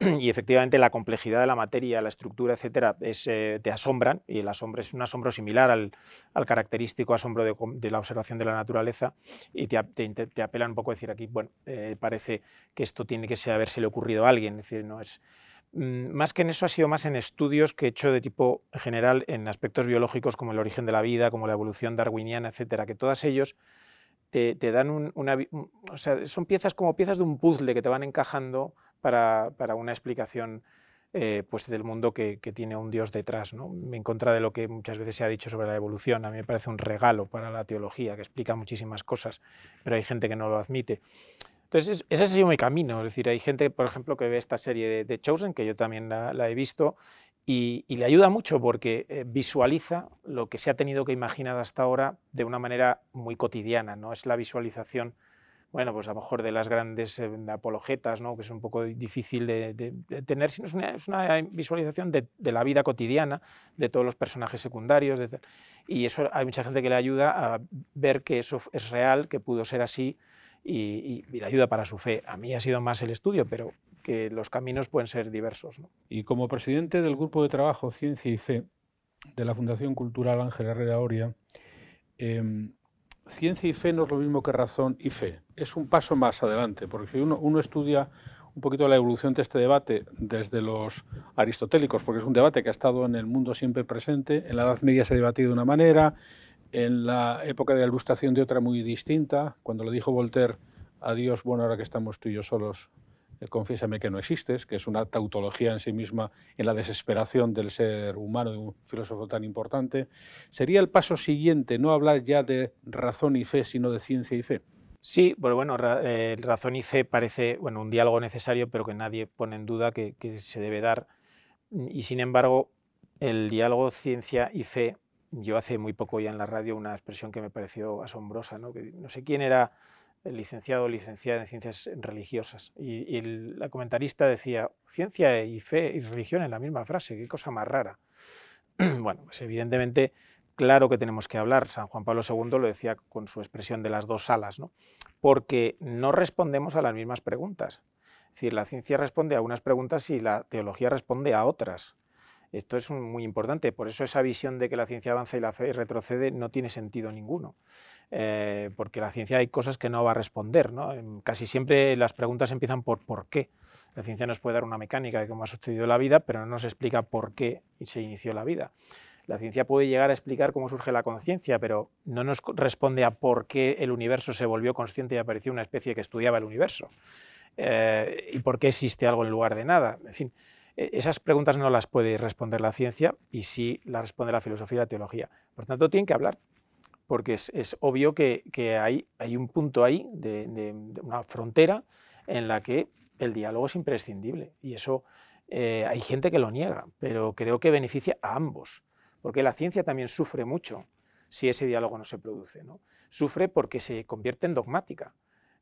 [0.18, 4.48] y efectivamente la complejidad de la materia, la estructura, etcétera, eh, te asombran, y el
[4.48, 5.92] asombro es un asombro similar al,
[6.44, 9.14] característico asombro de, la observación de la naturaleza,
[9.52, 12.42] y te, te, apelan un poco a decir aquí, bueno, eh, parece
[12.74, 15.20] que esto tiene que haberse le ocurrido a alguien, es decir, no es
[15.74, 19.24] más que en eso ha sido más en estudios que he hecho de tipo general
[19.26, 22.94] en aspectos biológicos como el origen de la vida, como la evolución darwiniana, etcétera, que
[22.94, 23.56] todos ellos
[24.30, 25.38] te, dan una...
[25.90, 29.92] O sea, son piezas como piezas de un puzzle que te van encajando para, una
[29.92, 30.62] explicación
[31.12, 33.72] eh, pues del mundo que, tiene un Dios detrás, ¿no?
[33.92, 36.24] en contra de lo que muchas veces se ha dicho sobre la evolución.
[36.24, 39.40] A mí me parece un regalo para la teología que explica muchísimas cosas,
[39.82, 41.00] pero hay gente que no lo admite.
[41.74, 42.98] Entonces, ese ha sido mi camino.
[42.98, 46.08] Es decir, hay gente, por ejemplo, que ve esta serie de, Chosen, que yo también
[46.08, 46.94] la, he visto,
[47.44, 51.82] y, le ayuda mucho porque eh, visualiza lo que se ha tenido que imaginar hasta
[51.82, 53.96] ahora de una manera muy cotidiana.
[53.96, 55.14] No es la visualización,
[55.72, 58.36] bueno, pues a lo mejor de las grandes eh, apologetas, ¿no?
[58.36, 63.42] que es un poco difícil de, tener, sino es una, visualización de, la vida cotidiana,
[63.76, 65.18] de todos los personajes secundarios.
[65.88, 67.60] y eso hay mucha gente que le ayuda a
[67.94, 70.16] ver que eso es real, que pudo ser así
[70.64, 72.22] y, la ayuda para su fe.
[72.26, 73.72] A mí ha sido más el estudio, pero
[74.02, 75.80] que los caminos pueden ser diversos.
[76.08, 78.64] Y como presidente del Grupo de Trabajo Ciencia y Fe
[79.36, 81.34] de la Fundación Cultural Ángel Herrera Oria,
[82.18, 82.72] em,
[83.26, 85.40] ciencia y fe no es lo mismo que razón y fe.
[85.56, 88.10] Es un paso más adelante, porque si uno, uno estudia
[88.54, 92.68] un poquito la evolución de este debate desde los aristotélicos, porque es un debate que
[92.68, 95.54] ha estado en el mundo siempre presente, en la Edad Media se ha debatido de
[95.54, 96.14] una manera,
[96.72, 100.56] en la época de la Ilustración de otra muy distinta, cuando le dijo Voltaire
[101.00, 102.90] a Dios, bueno, ahora que estamos tú y yo solos,
[103.40, 107.52] eh, confiésame que no existes, que es una tautología en sí misma en la desesperación
[107.52, 110.08] del ser humano, de un filósofo tan importante,
[110.50, 114.42] sería el paso siguiente no hablar ya de razón y fe, sino de ciencia y
[114.42, 114.62] fe.
[115.00, 119.26] Sí, bueno, bueno, eh, razón y fe parece bueno, un diálogo necesario, pero que nadie
[119.26, 121.06] pone en duda que se debe dar.
[121.70, 122.70] Y sin embargo,
[123.20, 124.96] el diálogo ciencia y fe
[125.42, 128.72] yo hace muy poco ya en la radio una expresión que me pareció asombrosa, ¿no?
[128.72, 129.72] Que no sé quién era
[130.24, 132.72] el licenciado o licenciada en ciencias religiosas.
[132.76, 137.50] Y, la comentarista decía, ciencia y fe y religión en la misma frase, qué cosa
[137.50, 137.98] más rara.
[139.00, 140.12] bueno, pues evidentemente,
[140.54, 141.68] claro que tenemos que hablar.
[141.68, 144.72] San Juan Pablo II lo decía con su expresión de las dos salas, ¿no?
[145.24, 147.82] porque no respondemos a las mismas preguntas.
[148.26, 151.96] Es decir, la ciencia responde a unas preguntas y la teología responde a otras.
[152.54, 155.50] Esto es muy importante, por eso esa visión de que la ciencia avanza y la
[155.50, 157.56] fe retrocede no tiene sentido ninguno,
[158.12, 160.72] eh, porque la ciencia hay cosas que no va a responder.
[161.24, 163.50] Casi siempre las preguntas empiezan por por qué.
[163.96, 166.46] La ciencia nos puede dar una mecánica de cómo ha sucedido la vida, pero no
[166.46, 168.70] nos explica por qué se inició la vida.
[169.26, 173.10] La ciencia puede llegar a explicar cómo surge la conciencia, pero no nos responde a
[173.10, 176.88] por qué el universo se volvió consciente y apareció una especie que estudiaba el universo.
[177.56, 179.98] Eh, y por qué existe algo en lugar de nada.
[180.04, 180.32] En fin,
[180.76, 184.80] esas preguntas no las puede responder la ciencia y sí las responde la filosofía y
[184.80, 185.30] la teología.
[185.54, 186.38] Por tanto, tienen que hablar,
[187.06, 188.42] porque es, obvio que,
[188.80, 191.84] hay, un punto ahí, de, una frontera,
[192.26, 194.54] en la que el diálogo es imprescindible.
[194.62, 195.04] Y eso
[195.48, 198.82] eh, hay gente que lo niega, pero creo que beneficia a ambos,
[199.22, 200.86] porque la ciencia también sufre mucho
[201.28, 202.64] si ese diálogo no se produce.
[202.64, 202.80] ¿no?
[203.08, 205.14] Sufre porque se convierte en dogmática.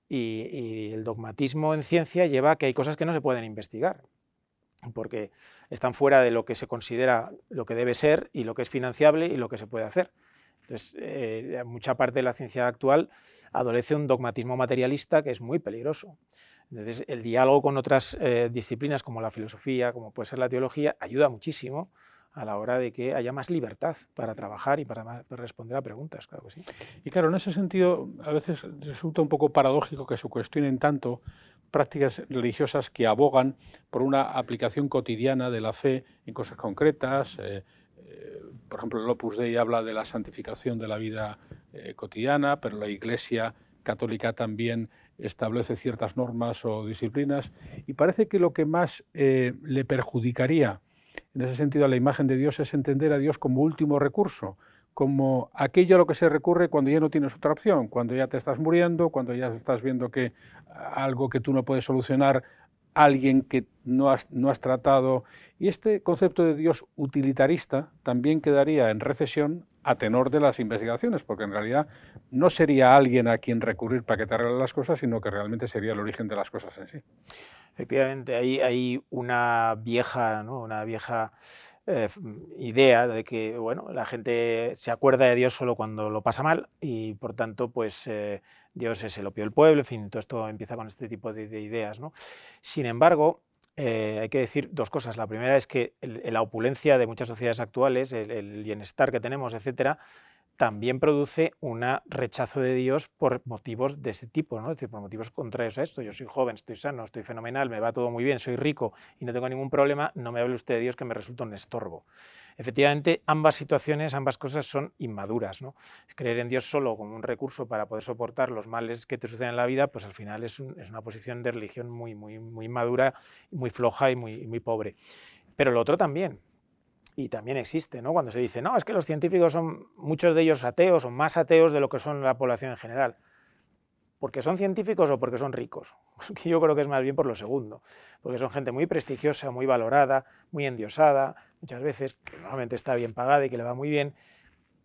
[0.08, 4.04] Y, el dogmatismo en ciencia lleva a que hay cosas que no se pueden investigar
[4.94, 5.30] porque
[5.70, 8.68] están fuera de lo que se considera lo que debe ser y lo que es
[8.68, 10.10] financiable y lo que se puede hacer.
[10.62, 13.10] Entonces, eh, mucha parte de la ciencia actual
[13.52, 16.16] adolece un dogmatismo materialista que es muy peligroso.
[16.70, 20.96] Entonces, el diálogo con otras eh, disciplinas como la filosofía, como puede ser la teología,
[21.00, 21.90] ayuda muchísimo
[22.32, 26.26] a la hora de que haya más libertad para trabajar y para, responder a preguntas,
[26.26, 26.46] claro.
[27.04, 31.20] Y claro, en ese sentido, a veces resulta un poco paradójico que se cuestionen tanto
[31.72, 33.56] prácticas religiosas que abogan
[33.90, 37.38] por una aplicación cotidiana de la fe en cosas concretas.
[37.40, 37.64] Eh,
[37.96, 41.38] eh, por ejemplo, el Opus Dei habla de la santificación de la vida
[41.72, 47.52] eh, cotidiana, pero la Iglesia católica también establece ciertas normas o disciplinas
[47.86, 50.80] y parece que lo que más le perjudicaría
[51.34, 54.56] en ese sentido a la imagen de Dios es entender a Dios como último recurso,
[54.94, 58.26] como aquello a lo que se recurre cuando ya no tienes otra opción, cuando ya
[58.26, 60.32] te estás muriendo, cuando ya estás viendo que
[60.94, 62.42] algo que tú no puedes solucionar,
[62.94, 65.24] alguien que no has, no has tratado.
[65.58, 71.24] Y este concepto de Dios utilitarista también quedaría en recesión a tenor de las investigaciones,
[71.24, 71.88] porque en realidad
[72.30, 75.66] no sería alguien a quien recurrir para que te arregle las cosas, sino que realmente
[75.66, 76.98] sería el origen de las cosas en sí.
[77.74, 80.60] Efectivamente, hay, hay una vieja, ¿no?
[80.60, 81.32] una vieja
[81.86, 82.08] eh,
[82.58, 86.68] idea de que bueno, la gente se acuerda de Dios solo cuando lo pasa mal
[86.80, 88.40] y por tanto pues eh,
[88.72, 91.60] Dios es el opio del pueblo, en fin, todo esto empieza con este tipo de,
[91.60, 91.98] ideas.
[91.98, 92.12] ¿no?
[92.60, 93.42] Sin embargo,
[93.76, 95.16] eh, hay que decir dos cosas.
[95.16, 99.52] La primera es que la opulencia de muchas sociedades actuales, el, el bienestar que tenemos,
[99.52, 99.98] etcétera,
[100.62, 104.70] también produce un rechazo de Dios por motivos de ese tipo, ¿no?
[104.70, 106.02] es decir, por motivos contrarios a esto.
[106.02, 109.24] Yo soy joven, estoy sano, estoy fenomenal, me va todo muy bien, soy rico y
[109.24, 112.06] no tengo ningún problema, no me hable usted de Dios que me resulta un estorbo.
[112.56, 115.62] Efectivamente, ambas situaciones, ambas cosas son inmaduras.
[115.62, 115.74] ¿no?
[116.14, 119.50] Creer en Dios solo como un recurso para poder soportar los males que te suceden
[119.50, 123.14] en la vida, pues al final es, una posición de religión muy, muy, muy inmadura,
[123.50, 124.94] muy floja y muy, muy pobre.
[125.56, 126.38] Pero lo otro también,
[127.14, 128.12] y también existe, ¿no?
[128.12, 131.36] Cuando se dice, no, es que los científicos son, muchos de ellos ateos, o más
[131.36, 133.16] ateos de lo que son la población en general.
[134.18, 135.96] ¿Porque son científicos o porque son ricos?
[136.44, 137.82] Yo creo que es más bien por lo segundo,
[138.22, 143.14] porque son gente muy prestigiosa, muy valorada, muy endiosada, muchas veces, que normalmente está bien
[143.14, 144.14] pagada y que le va muy bien,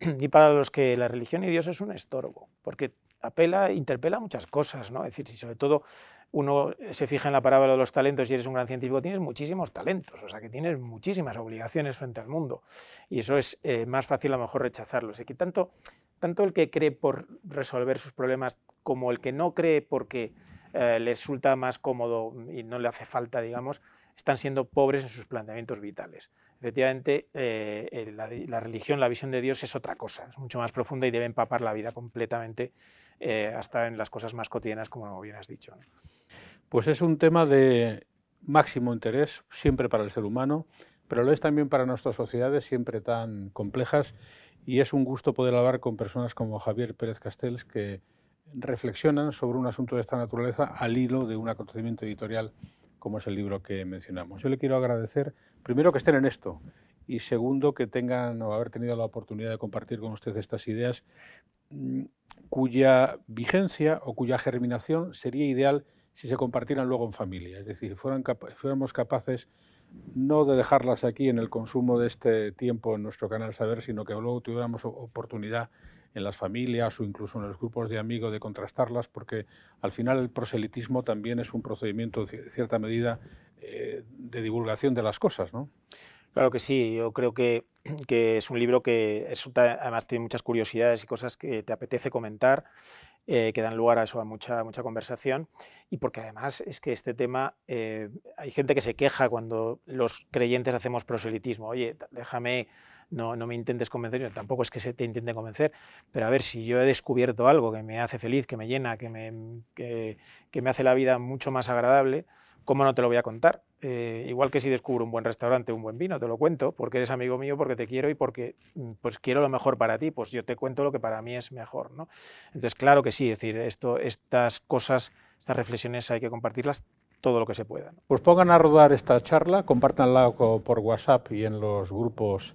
[0.00, 4.46] y para los que la religión y Dios es un estorbo, porque apela, interpela muchas
[4.46, 5.04] cosas, ¿no?
[5.04, 5.82] Es decir, si sobre todo
[6.30, 9.20] uno se fija en la parábola de los talentos y eres un gran científico, tienes
[9.20, 12.62] muchísimos talentos, o sea que tienes muchísimas obligaciones frente al mundo.
[13.08, 15.20] Y eso es eh, más fácil a lo mejor rechazarlos.
[15.20, 15.70] Y que tanto,
[16.18, 20.34] tanto el que cree por resolver sus problemas como el que no cree porque
[20.74, 23.80] eh, le resulta más cómodo y no le hace falta, digamos,
[24.14, 26.30] están siendo pobres en sus planteamientos vitales.
[26.60, 30.72] Efectivamente, eh, la, la, religión, la visión de Dios es otra cosa, es mucho más
[30.72, 32.72] profunda y debe empapar la vida completamente,
[33.56, 35.74] hasta en las cosas más cotidianas, como bien has dicho.
[36.68, 38.06] Pues es un tema de
[38.42, 40.66] máximo interés siempre para el ser humano,
[41.08, 44.14] pero lo es también para nuestras sociedades siempre tan complejas
[44.66, 48.02] y es un gusto poder hablar con personas como Javier Pérez Castells que
[48.54, 52.52] reflexionan sobre un asunto de esta naturaleza al hilo de un acontecimiento editorial
[52.98, 54.42] como es el libro que mencionamos.
[54.42, 56.60] Yo le quiero agradecer, primero, que estén en esto
[57.06, 61.04] y segundo, que tengan o haber tenido la oportunidad de compartir con usted estas ideas
[61.70, 62.02] mm,
[62.50, 65.86] cuya vigencia o cuya germinación sería ideal
[66.18, 67.60] si se compartieran luego en familia.
[67.60, 68.24] Es decir, fueran
[68.56, 69.46] fuéramos capaces
[70.16, 74.04] no de dejarlas aquí en el consumo de este tiempo en nuestro canal Saber, sino
[74.04, 75.70] que luego tuviéramos oportunidad
[76.14, 79.46] en las familias o incluso en los grupos de amigos de contrastarlas, porque
[79.80, 83.20] al final el proselitismo también es un procedimiento, de cierta medida,
[83.60, 85.70] eh, de divulgación de las cosas, ¿no?
[86.32, 87.64] Claro que sí, yo creo que,
[88.08, 92.64] que es un libro que además tiene muchas curiosidades y cosas que te apetece comentar
[93.30, 95.48] eh, que dan lugar a eso, a mucha, mucha conversación,
[95.90, 100.26] y porque además es que este tema, eh, hay gente que se queja cuando los
[100.30, 102.68] creyentes hacemos proselitismo, oye, déjame,
[103.10, 105.72] no, no me intentes convencer, yo tampoco es que se te intente convencer,
[106.10, 108.96] pero a ver, si yo he descubierto algo que me hace feliz, que me llena,
[108.96, 110.16] que me, que,
[110.50, 112.24] que me hace la vida mucho más agradable,
[112.64, 113.62] ¿cómo no te lo voy a contar?
[113.80, 116.98] Eh, igual que si descubro un buen restaurante, un buen vino, te lo cuento, porque
[116.98, 120.10] eres amigo mío, porque te quiero y porque mm, pues, quiero lo mejor para ti,
[120.10, 121.92] pues yo te cuento lo que para mí es mejor.
[121.92, 122.08] ¿no?
[122.48, 126.84] Entonces, claro que sí, decir, estas cosas, estas reflexiones hay que compartirlas
[127.20, 127.92] todo lo que se pueda.
[128.06, 132.54] Pues pongan a rodar esta charla, compártanla por WhatsApp y en los grupos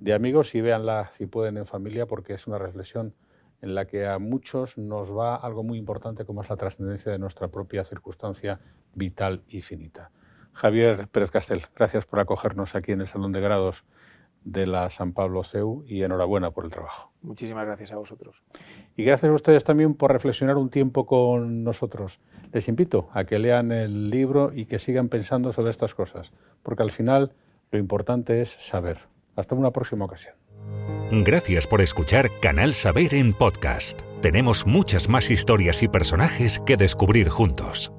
[0.00, 3.14] de amigos y véanla si pueden en familia porque es una reflexión
[3.60, 7.18] en la que a muchos nos va algo muy importante como es la trascendencia de
[7.18, 8.58] nuestra propia circunstancia
[8.94, 10.10] vital y finita.
[10.52, 13.84] Javier Pérez Castel, gracias por acogernos aquí en el Salón de Grados
[14.44, 17.12] de la San Pablo CEU y enhorabuena por el trabajo.
[17.22, 18.42] Muchísimas gracias a vosotros.
[18.96, 22.18] Y gracias a ustedes también por reflexionar un tiempo con nosotros.
[22.52, 26.32] Les invito a que lean el libro y que sigan pensando sobre estas cosas,
[26.62, 27.32] porque al final
[27.70, 28.98] lo importante es saber.
[29.36, 30.34] Hasta una próxima ocasión.
[31.10, 34.00] Gracias por escuchar Canal Saber en podcast.
[34.20, 37.92] Tenemos muchas más historias y personajes que descubrir juntos.